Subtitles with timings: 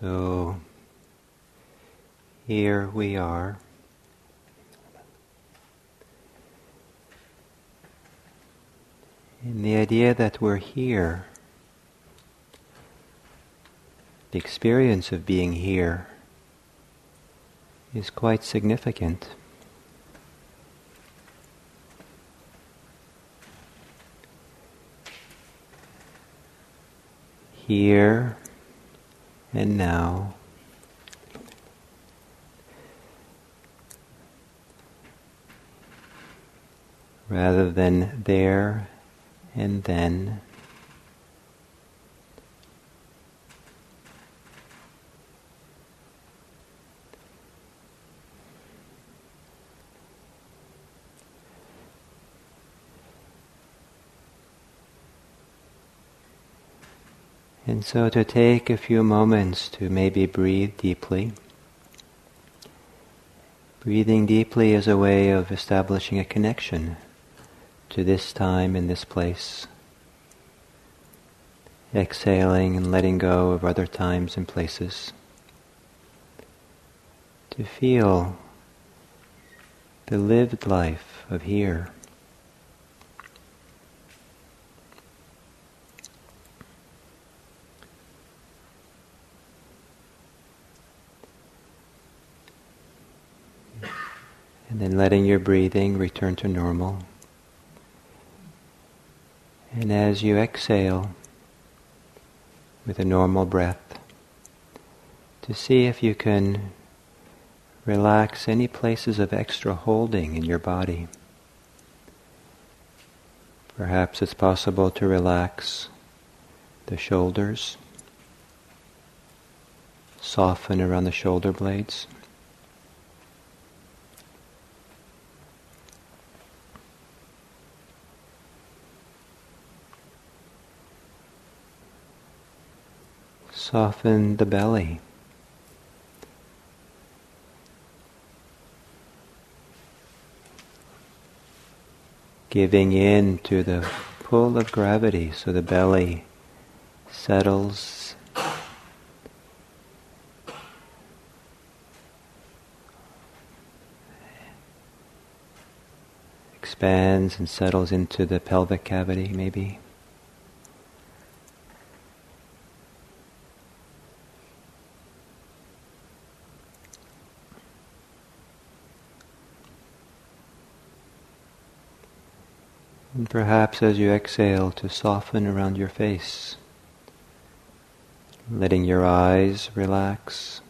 [0.00, 0.56] So
[2.48, 3.58] here we are.
[9.44, 11.26] And the idea that we're here,
[14.32, 16.08] the experience of being here,
[17.94, 19.28] is quite significant.
[27.52, 28.36] Here
[29.54, 30.34] and now.
[37.28, 38.88] Rather than there
[39.54, 40.40] and then.
[57.74, 61.32] And so to take a few moments to maybe breathe deeply.
[63.80, 66.96] Breathing deeply is a way of establishing a connection
[67.90, 69.66] to this time and this place.
[71.92, 75.12] Exhaling and letting go of other times and places.
[77.50, 78.38] To feel
[80.06, 81.88] the lived life of here.
[94.74, 97.04] And then letting your breathing return to normal.
[99.72, 101.12] And as you exhale
[102.84, 104.00] with a normal breath,
[105.42, 106.72] to see if you can
[107.84, 111.06] relax any places of extra holding in your body.
[113.76, 115.88] Perhaps it's possible to relax
[116.86, 117.76] the shoulders,
[120.20, 122.08] soften around the shoulder blades.
[133.74, 135.00] Soften the belly.
[142.50, 143.84] Giving in to the
[144.20, 146.24] pull of gravity so the belly
[147.10, 148.14] settles.
[156.54, 159.80] Expands and settles into the pelvic cavity, maybe.
[173.16, 176.54] And perhaps as you exhale to soften around your face,
[178.48, 180.60] letting your eyes relax.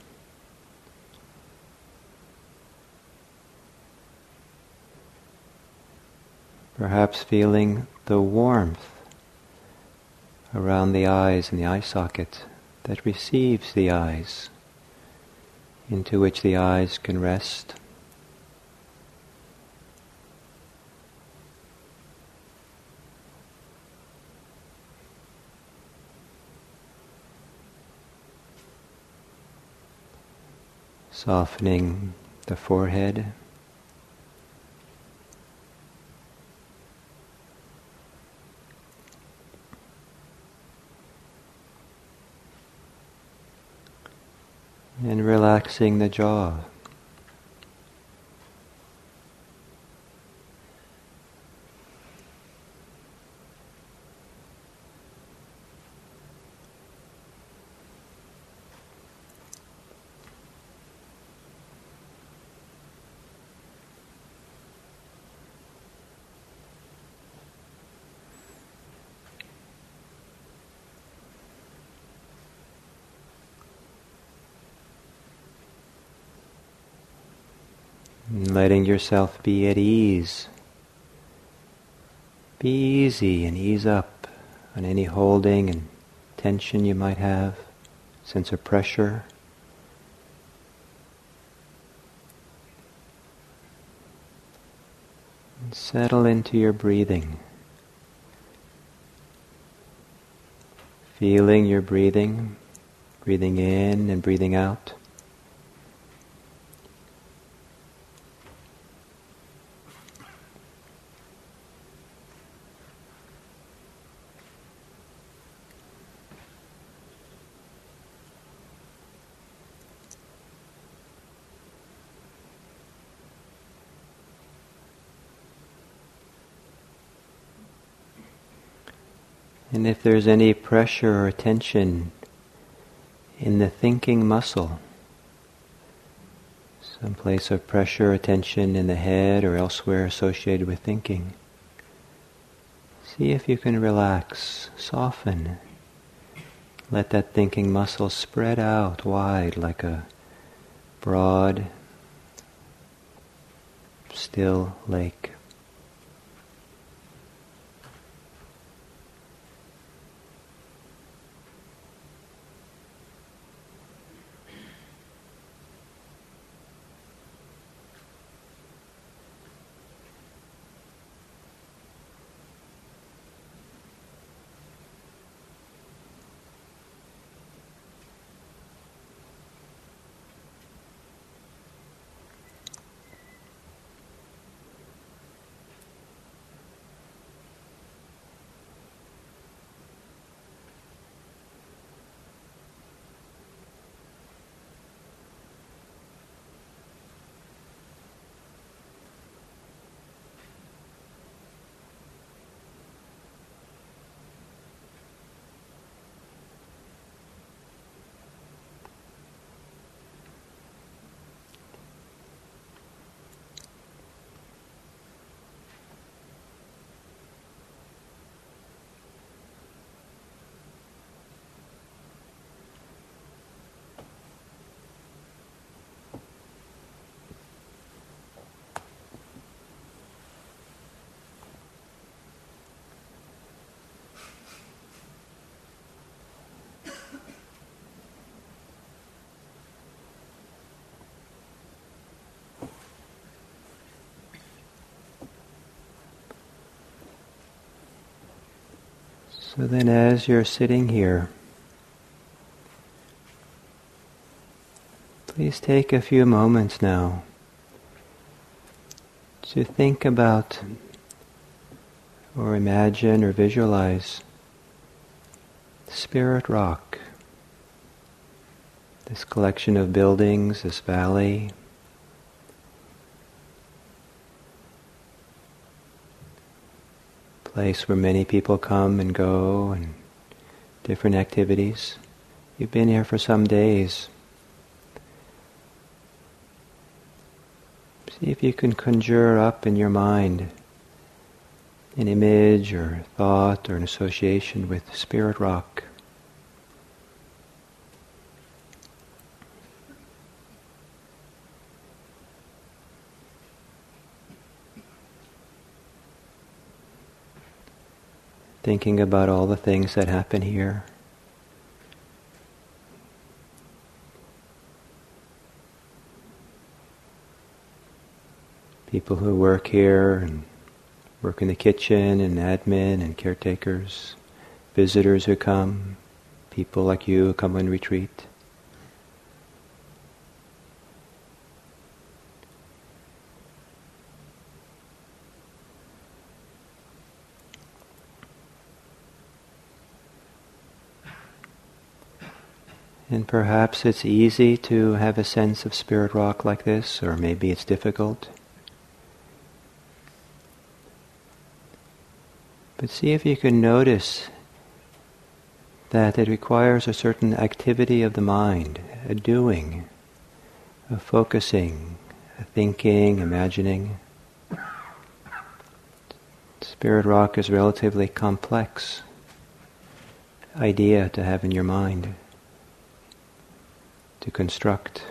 [6.78, 8.88] Perhaps feeling the warmth
[10.54, 12.46] around the eyes and the eye socket
[12.84, 14.48] that receives the eyes,
[15.91, 17.75] into which the eyes can rest.
[31.24, 32.12] Softening
[32.46, 33.32] the forehead.
[45.02, 46.64] And relaxing the jaw.
[78.34, 80.48] Letting yourself be at ease.
[82.58, 84.26] Be easy and ease up
[84.76, 85.86] on any holding and
[86.36, 87.56] tension you might have,
[88.25, 89.25] sense of pressure.
[95.62, 97.38] And settle into your breathing.
[101.19, 102.56] Feeling your breathing,
[103.25, 104.94] breathing in and breathing out.
[129.75, 132.12] And if there's any pressure or tension
[133.41, 134.79] in the thinking muscle,
[137.00, 141.32] some place of pressure or tension in the head or elsewhere associated with thinking,
[143.03, 145.59] see if you can relax, soften.
[146.93, 150.06] Let that thinking muscle spread out wide like a
[151.00, 151.67] broad,
[154.12, 155.33] still lake.
[249.56, 251.28] So then, as you're sitting here,
[255.28, 257.22] please take a few moments now
[259.42, 260.58] to think about
[262.36, 264.22] or imagine or visualize
[265.88, 266.98] Spirit Rock,
[269.04, 271.52] this collection of buildings, this valley.
[277.54, 279.94] Place where many people come and go and
[280.82, 281.96] different activities.
[282.58, 284.08] You've been here for some days.
[288.10, 290.50] See if you can conjure up in your mind
[291.96, 295.84] an image or thought or an association with Spirit Rock.
[308.64, 310.82] Thinking about all the things that happen here.
[318.87, 320.44] People who work here and
[321.20, 324.16] work in the kitchen and admin and caretakers,
[324.75, 325.99] visitors who come,
[326.49, 328.25] people like you who come on retreat.
[343.14, 347.52] And perhaps it's easy to have a sense of spirit rock like this, or maybe
[347.52, 348.28] it's difficult.
[352.76, 354.30] But see if you can notice
[355.90, 359.88] that it requires a certain activity of the mind, a doing,
[360.90, 361.97] a focusing,
[362.40, 364.00] a thinking, imagining.
[366.62, 369.02] Spirit rock is relatively complex
[370.56, 372.16] idea to have in your mind
[374.25, 375.02] to construct.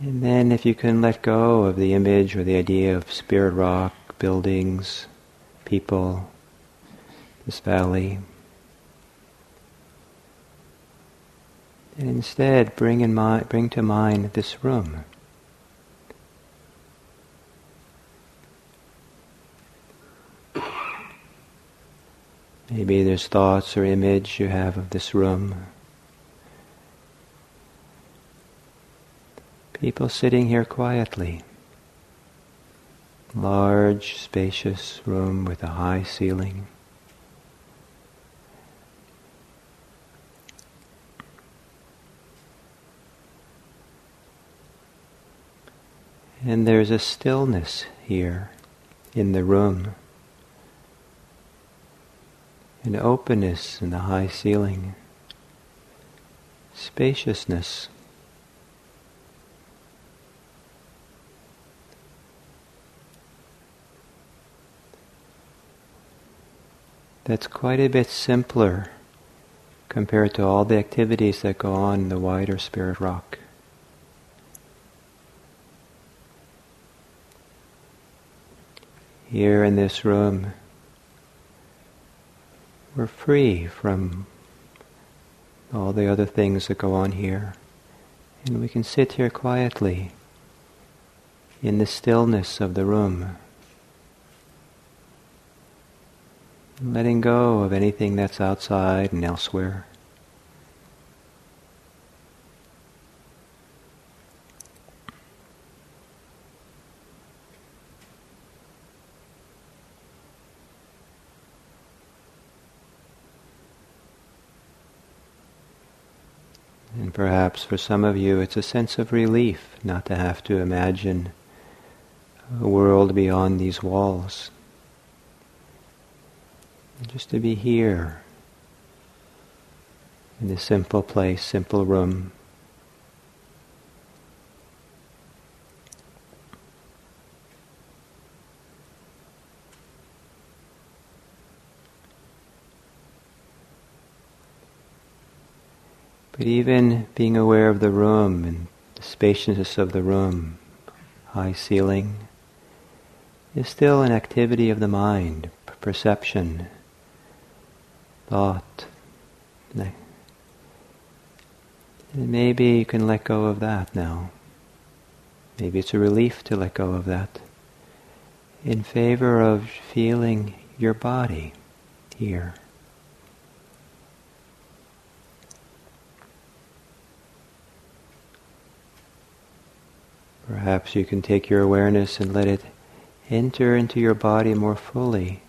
[0.00, 3.52] And then, if you can let go of the image or the idea of spirit
[3.52, 5.06] rock, buildings,
[5.64, 6.28] people,
[7.46, 8.18] this valley,
[11.96, 15.04] and instead bring in mind, bring to mind this room.
[22.70, 25.66] Maybe there's thoughts or image you have of this room.
[29.72, 31.42] People sitting here quietly.
[33.34, 36.66] Large, spacious room with a high ceiling.
[46.44, 48.50] And there's a stillness here
[49.14, 49.94] in the room,
[52.86, 54.94] an openness in the high ceiling,
[56.72, 57.88] spaciousness.
[67.24, 68.92] That's quite a bit simpler
[69.88, 73.40] compared to all the activities that go on in the wider spirit rock.
[79.28, 80.52] Here in this room,
[82.96, 84.26] we're free from
[85.72, 87.54] all the other things that go on here.
[88.46, 90.12] And we can sit here quietly
[91.62, 93.36] in the stillness of the room,
[96.82, 99.86] letting go of anything that's outside and elsewhere.
[116.96, 120.58] And perhaps for some of you it's a sense of relief not to have to
[120.58, 121.32] imagine
[122.60, 124.50] a world beyond these walls.
[127.08, 128.20] Just to be here
[130.42, 132.32] in this simple place, simple room.
[146.36, 150.58] But even being aware of the room and the spaciousness of the room,
[151.28, 152.28] high ceiling,
[153.54, 155.50] is still an activity of the mind,
[155.80, 156.66] perception,
[158.26, 158.86] thought.
[159.76, 159.92] And
[162.30, 164.30] maybe you can let go of that now.
[165.60, 167.40] Maybe it's a relief to let go of that
[168.64, 171.52] in favor of feeling your body
[172.16, 172.54] here.
[180.48, 182.62] Perhaps you can take your awareness and let it
[183.28, 185.42] enter into your body more fully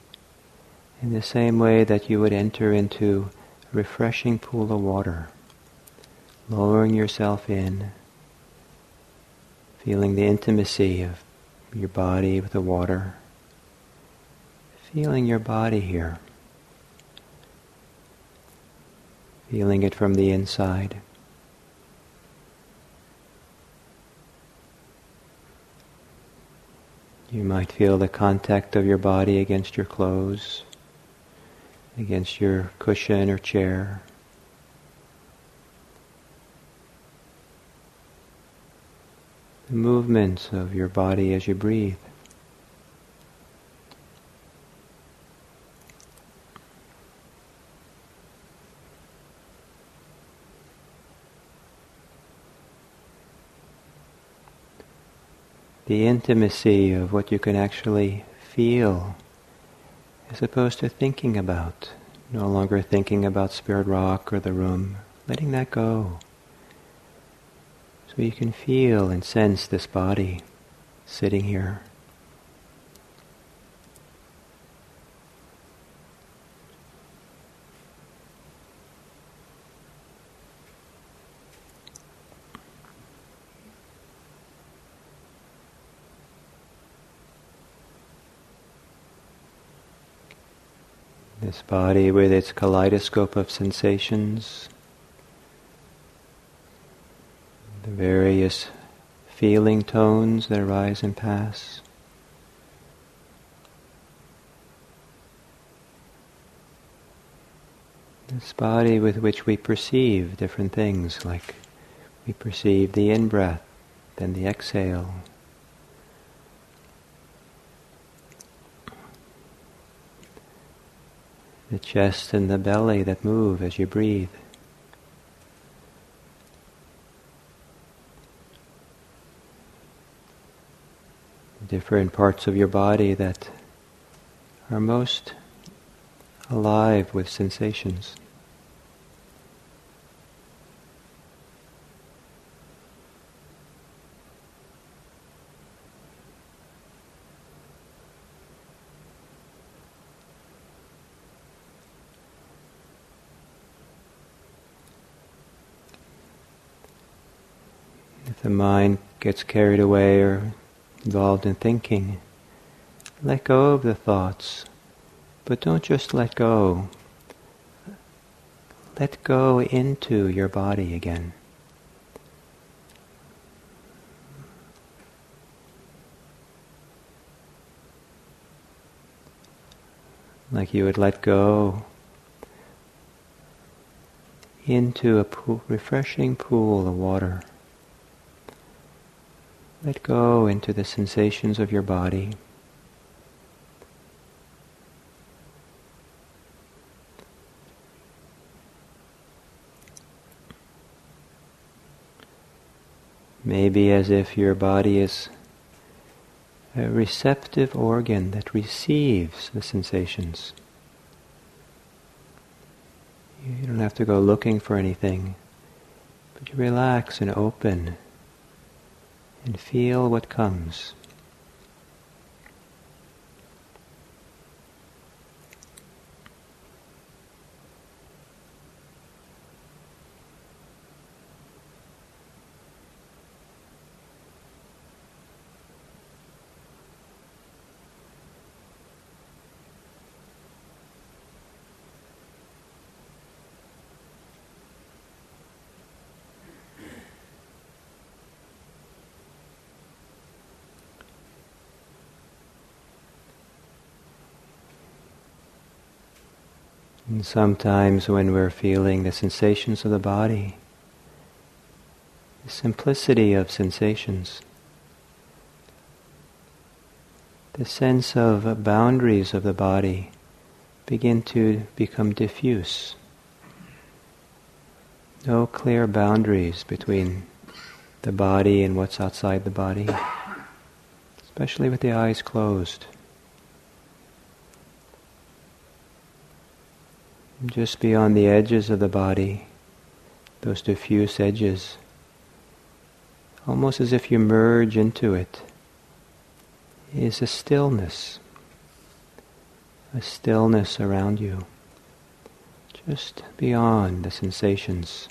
[1.01, 3.29] in the same way that you would enter into
[3.71, 5.29] a refreshing pool of water,
[6.49, 7.91] lowering yourself in,
[9.79, 11.23] feeling the intimacy of
[11.73, 13.13] your body with the water,
[14.91, 16.17] feeling your body here,
[19.51, 20.97] feeling it from the inside.
[27.29, 30.63] You might feel the contact of your body against your clothes,
[31.97, 34.01] against your cushion or chair.
[39.67, 41.97] The movements of your body as you breathe.
[55.87, 59.15] The intimacy of what you can actually feel
[60.29, 61.91] as opposed to thinking about,
[62.31, 64.97] no longer thinking about Spirit Rock or the room,
[65.29, 66.19] letting that go.
[68.07, 70.41] So you can feel and sense this body
[71.05, 71.81] sitting here.
[91.57, 94.69] This body with its kaleidoscope of sensations,
[97.81, 98.67] the various
[99.27, 101.81] feeling tones that arise and pass.
[108.27, 111.55] This body with which we perceive different things, like
[112.27, 113.63] we perceive the in breath,
[114.17, 115.11] then the exhale,
[121.71, 124.29] the chest and the belly that move as you breathe.
[131.67, 133.49] Different parts of your body that
[134.71, 135.33] are most
[136.49, 138.15] alive with sensations.
[158.47, 160.51] the mind gets carried away or
[161.05, 162.19] involved in thinking.
[163.23, 164.65] Let go of the thoughts,
[165.45, 166.89] but don't just let go.
[168.99, 171.31] Let go into your body again.
[180.51, 181.85] Like you would let go
[184.65, 187.43] into a pool, refreshing pool of water.
[189.83, 192.31] Let go into the sensations of your body.
[203.43, 205.29] Maybe as if your body is
[206.75, 210.53] a receptive organ that receives the sensations.
[213.45, 215.35] You don't have to go looking for anything,
[216.33, 217.95] but you relax and open
[219.47, 220.93] and feel what comes.
[257.09, 260.55] And sometimes when we're feeling the sensations of the body,
[262.45, 264.41] the simplicity of sensations,
[267.53, 270.09] the sense of boundaries of the body
[270.85, 272.95] begin to become diffuse.
[275.25, 277.23] No clear boundaries between
[278.03, 279.89] the body and what's outside the body,
[281.23, 282.85] especially with the eyes closed.
[287.45, 289.45] Just beyond the edges of the body,
[290.41, 291.77] those diffuse edges,
[293.47, 295.41] almost as if you merge into it,
[296.95, 298.19] is a stillness,
[299.93, 301.45] a stillness around you,
[302.87, 305.07] just beyond the sensations.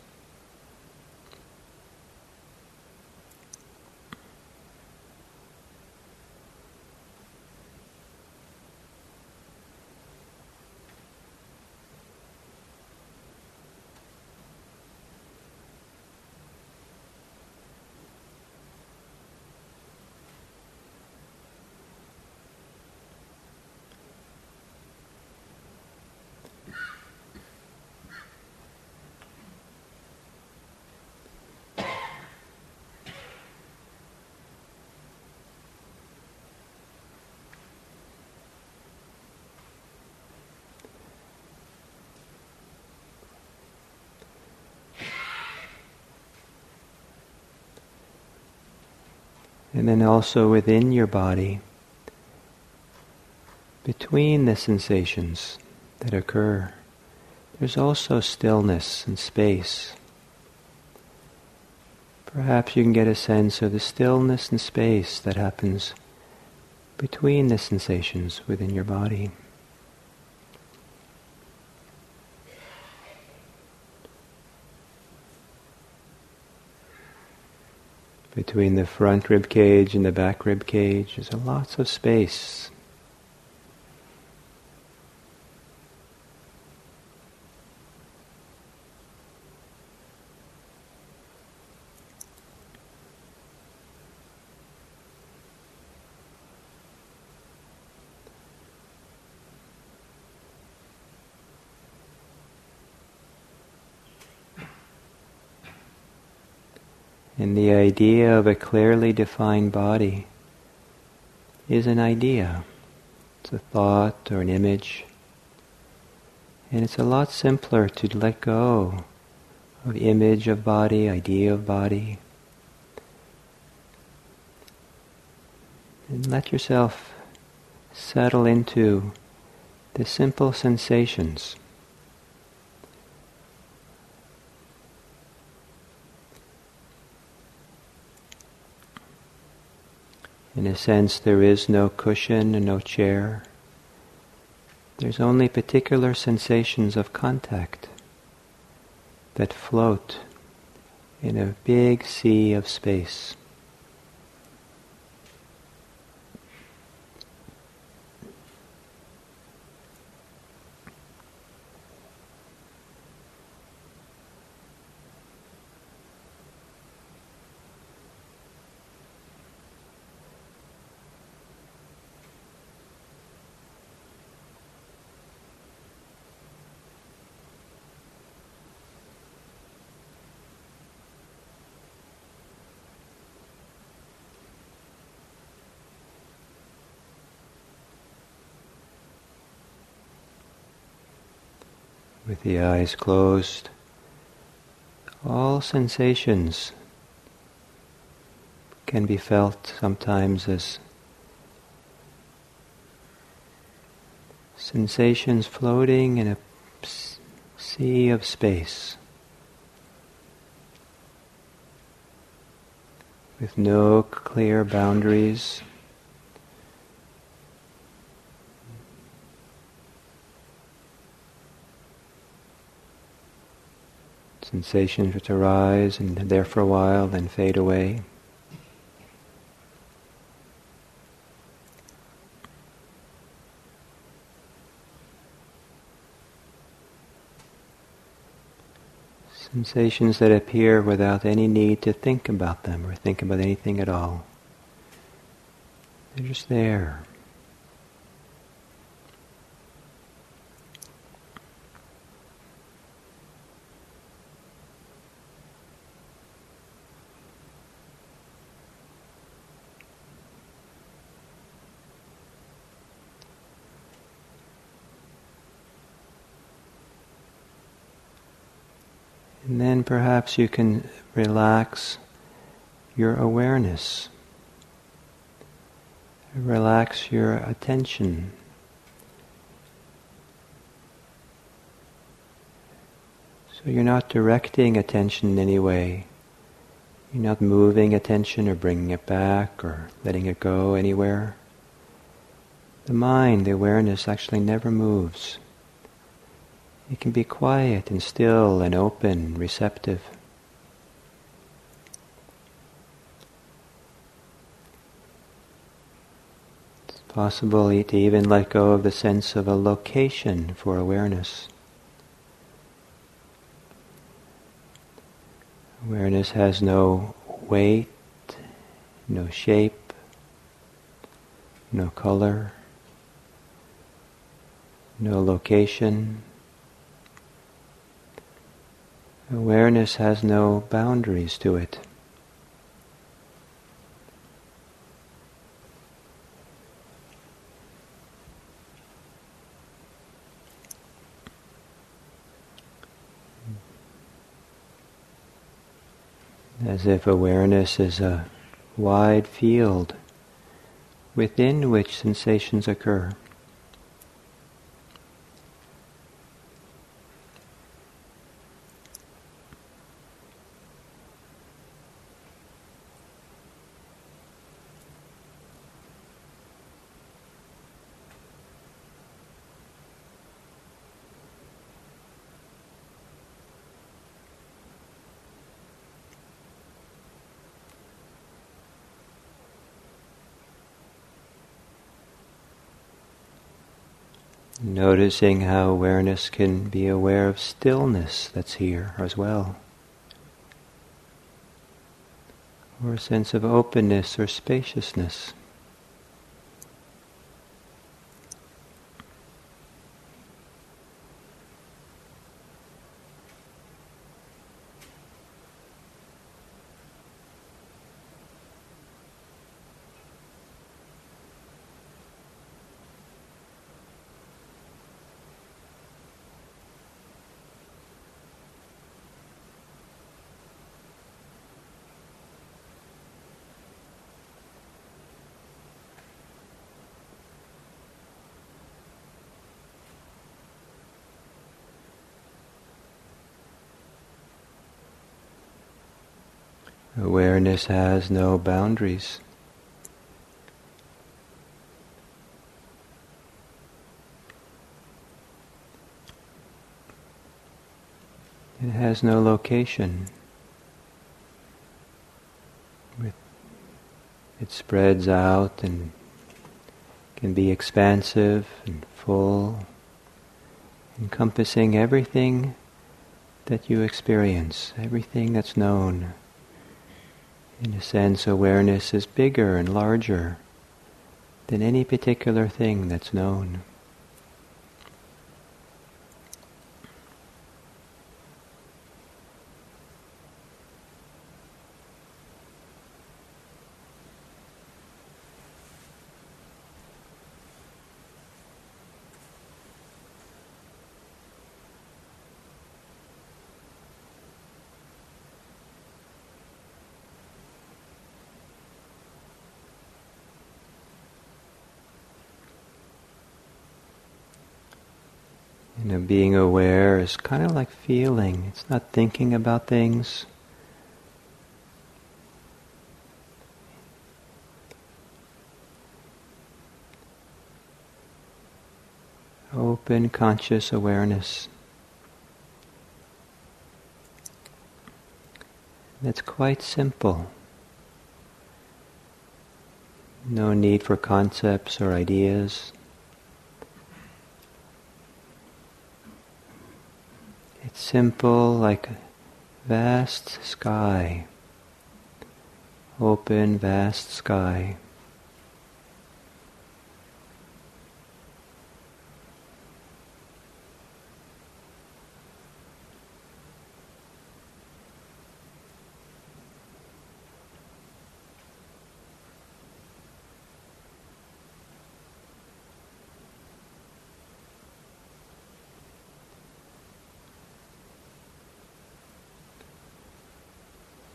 [49.77, 51.61] And then also within your body,
[53.85, 55.59] between the sensations
[56.01, 56.73] that occur,
[57.59, 59.93] there's also stillness and space.
[62.25, 65.93] Perhaps you can get a sense of the stillness and space that happens
[66.97, 69.31] between the sensations within your body.
[78.37, 82.71] Between the front rib cage and the back rib cage, there's lots of space.
[107.39, 110.25] And the idea of a clearly defined body
[111.69, 112.63] is an idea.
[113.41, 115.05] It's a thought or an image.
[116.71, 119.05] And it's a lot simpler to let go
[119.85, 122.19] of image of body, idea of body.
[126.09, 127.15] And let yourself
[127.93, 129.11] settle into
[129.95, 131.57] the simple sensations.
[140.57, 143.43] In a sense, there is no cushion and no chair.
[144.97, 147.89] There's only particular sensations of contact
[149.35, 150.21] that float
[151.23, 153.37] in a big sea of space.
[192.27, 193.71] with the eyes closed,
[195.27, 196.71] all sensations
[198.87, 200.79] can be felt sometimes as
[204.57, 206.37] sensations floating in a
[207.57, 208.97] sea of space
[213.41, 215.63] with no clear boundaries.
[224.49, 228.03] Sensations which arise and there for a while, then fade away.
[239.35, 243.89] Sensations that appear without any need to think about them or think about anything at
[243.89, 244.27] all.
[246.15, 247.03] They're just there.
[269.47, 271.99] And then perhaps you can relax
[272.97, 274.09] your awareness.
[276.35, 278.33] Relax your attention.
[283.53, 286.07] So you're not directing attention in any way.
[287.13, 291.37] You're not moving attention or bringing it back or letting it go anywhere.
[292.87, 295.39] The mind, the awareness actually never moves.
[296.91, 300.03] It can be quiet and still and open, receptive.
[306.89, 311.49] It's possible to even let go of the sense of a location for awareness.
[315.85, 317.89] Awareness has no weight,
[319.09, 319.93] no shape,
[321.73, 322.53] no color,
[325.01, 326.23] no location.
[329.33, 331.81] Awareness has no boundaries to it.
[346.65, 348.27] As if awareness is a
[348.77, 349.95] wide field
[351.17, 353.11] within which sensations occur.
[384.87, 389.57] Noticing how awareness can be aware of stillness that's here as well.
[392.85, 395.33] Or a sense of openness or spaciousness.
[436.99, 439.21] Awareness has no boundaries.
[448.63, 450.07] It has no location.
[454.39, 455.93] It spreads out and
[457.17, 459.67] can be expansive and full,
[460.99, 462.55] encompassing everything
[463.47, 466.13] that you experience, everything that's known.
[467.63, 470.37] In a sense, awareness is bigger and larger
[471.47, 473.63] than any particular thing that's known.
[506.07, 508.45] Being aware is kind of like feeling.
[508.49, 510.27] It's not thinking about things.
[519.55, 521.49] Open conscious awareness.
[526.03, 527.31] That's quite simple.
[530.29, 532.73] No need for concepts or ideas.
[537.67, 538.97] It's simple like a
[539.67, 541.27] vast sky,
[543.01, 544.77] open, vast sky.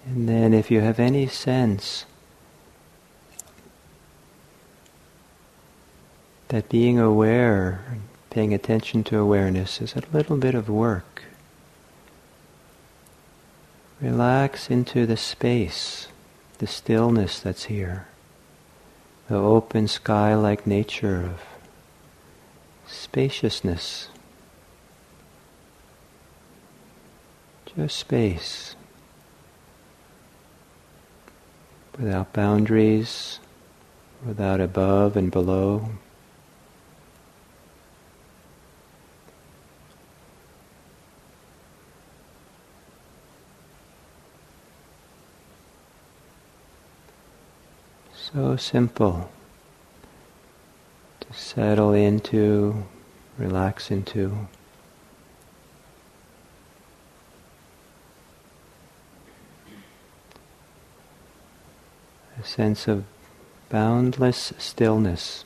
[0.04, 2.06] And then, if you have any sense
[6.48, 7.84] that being aware,
[8.30, 11.24] paying attention to awareness is a little bit of work,
[14.00, 16.08] relax into the space,
[16.60, 18.08] the stillness that's here,
[19.28, 21.42] the open sky like nature of
[22.88, 24.08] spaciousness,
[27.76, 28.78] just space.
[31.98, 33.40] Without boundaries,
[34.26, 35.90] without above and below.
[48.14, 49.30] So simple
[51.20, 52.86] to settle into,
[53.38, 54.48] relax into.
[62.42, 63.04] A sense of
[63.70, 65.46] boundless stillness.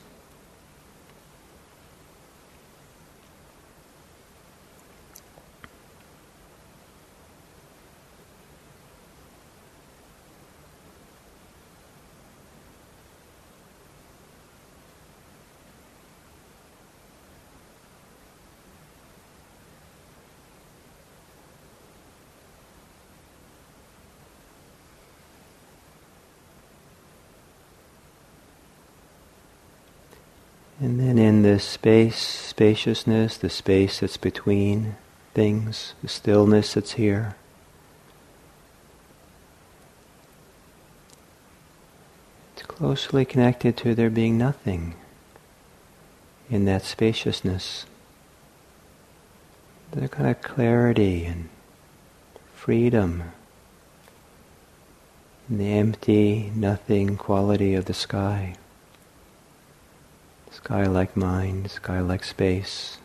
[30.78, 34.96] And then in this space, spaciousness, the space that's between
[35.32, 37.36] things, the stillness that's here.
[42.54, 44.94] It's closely connected to there being nothing
[46.50, 47.86] in that spaciousness.
[49.92, 51.48] The kind of clarity and
[52.54, 53.32] freedom,
[55.48, 58.56] and the empty, nothing quality of the sky.
[60.56, 62.96] Sky like mind, sky like space.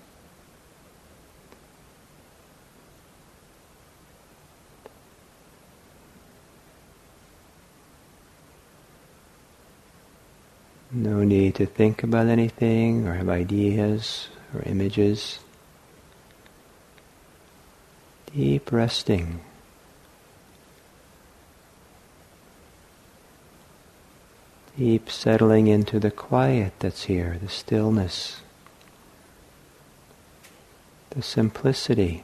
[10.92, 15.40] No need to think about anything or have ideas or images.
[18.34, 19.42] Deep resting.
[24.82, 28.42] Deep settling into the quiet that's here, the stillness,
[31.12, 32.24] the simplicity.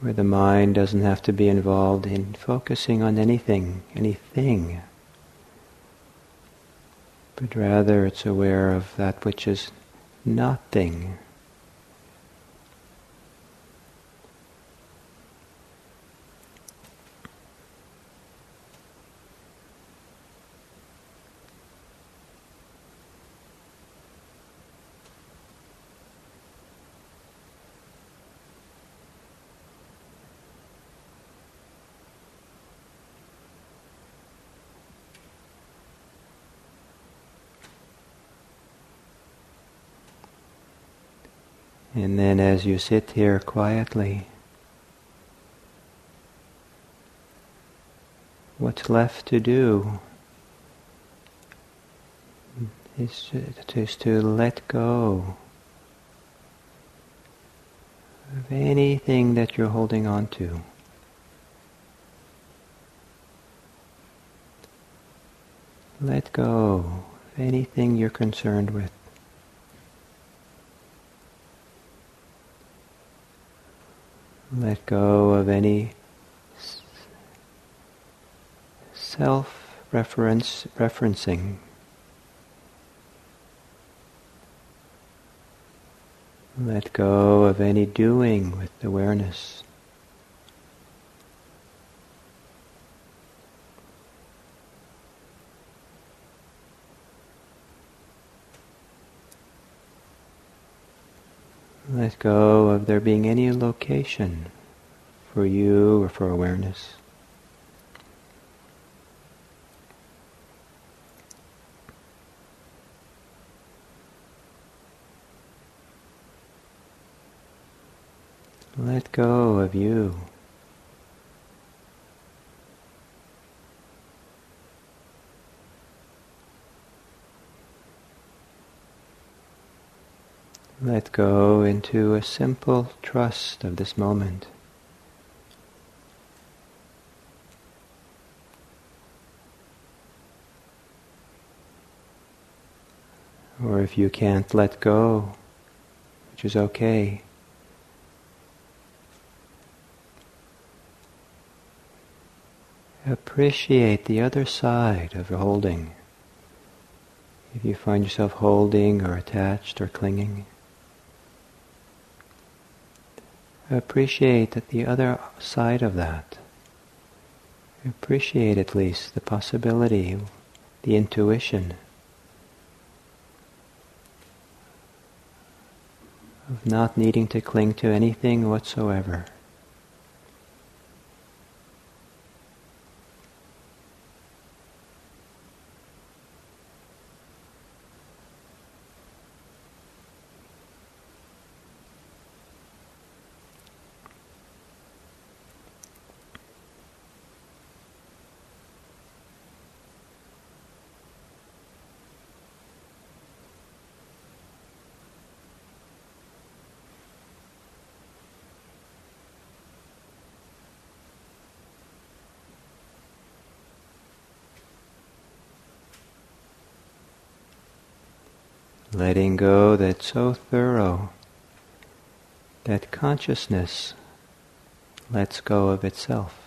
[0.00, 4.80] Where the mind doesn't have to be involved in focusing on anything, anything,
[7.36, 9.70] but rather it's aware of that which is
[10.24, 11.16] nothing.
[42.26, 44.26] And then as you sit here quietly,
[48.58, 50.00] what's left to do
[52.98, 53.30] is
[53.68, 55.36] just to let go
[58.36, 60.62] of anything that you're holding on to.
[66.00, 67.04] Let go
[67.36, 68.95] of anything you're concerned with.
[74.54, 75.90] Let go of any
[78.94, 81.56] self-reference referencing.
[86.58, 89.64] Let go of any doing with awareness.
[101.88, 104.46] Let go of there being any location
[105.32, 106.94] for you or for awareness.
[118.76, 120.16] Let go of you.
[130.82, 134.46] Let go into a simple trust of this moment.
[143.64, 145.32] Or if you can't let go,
[146.32, 147.22] which is okay,
[153.06, 155.92] appreciate the other side of holding.
[157.54, 160.44] If you find yourself holding or attached or clinging,
[163.70, 166.38] appreciate that the other side of that.
[167.84, 170.18] Appreciate at least the possibility,
[170.82, 171.74] the intuition
[176.48, 179.26] of not needing to cling to anything whatsoever.
[219.16, 221.08] Letting go that's so thorough
[222.64, 223.94] that consciousness
[225.10, 226.45] lets go of itself.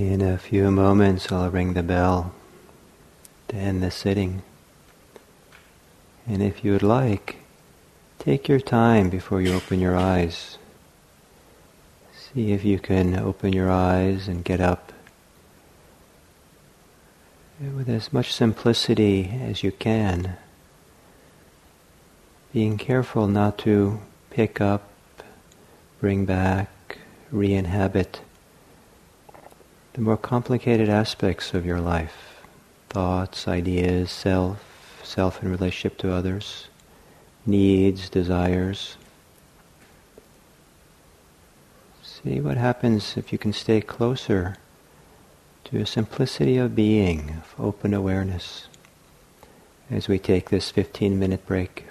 [0.00, 2.32] In a few moments, I'll ring the bell
[3.48, 4.40] to end the sitting.
[6.26, 7.36] And if you would like,
[8.18, 10.56] take your time before you open your eyes.
[12.14, 14.90] See if you can open your eyes and get up
[17.60, 20.38] with as much simplicity as you can,
[22.54, 24.88] being careful not to pick up,
[26.00, 26.96] bring back,
[27.30, 28.22] re inhabit
[29.92, 32.26] the more complicated aspects of your life
[32.88, 36.66] thoughts, ideas, self, self in relationship to others,
[37.46, 38.96] needs, desires.
[42.02, 44.56] See what happens if you can stay closer
[45.64, 48.66] to a simplicity of being, of open awareness,
[49.88, 51.84] as we take this 15 minute break.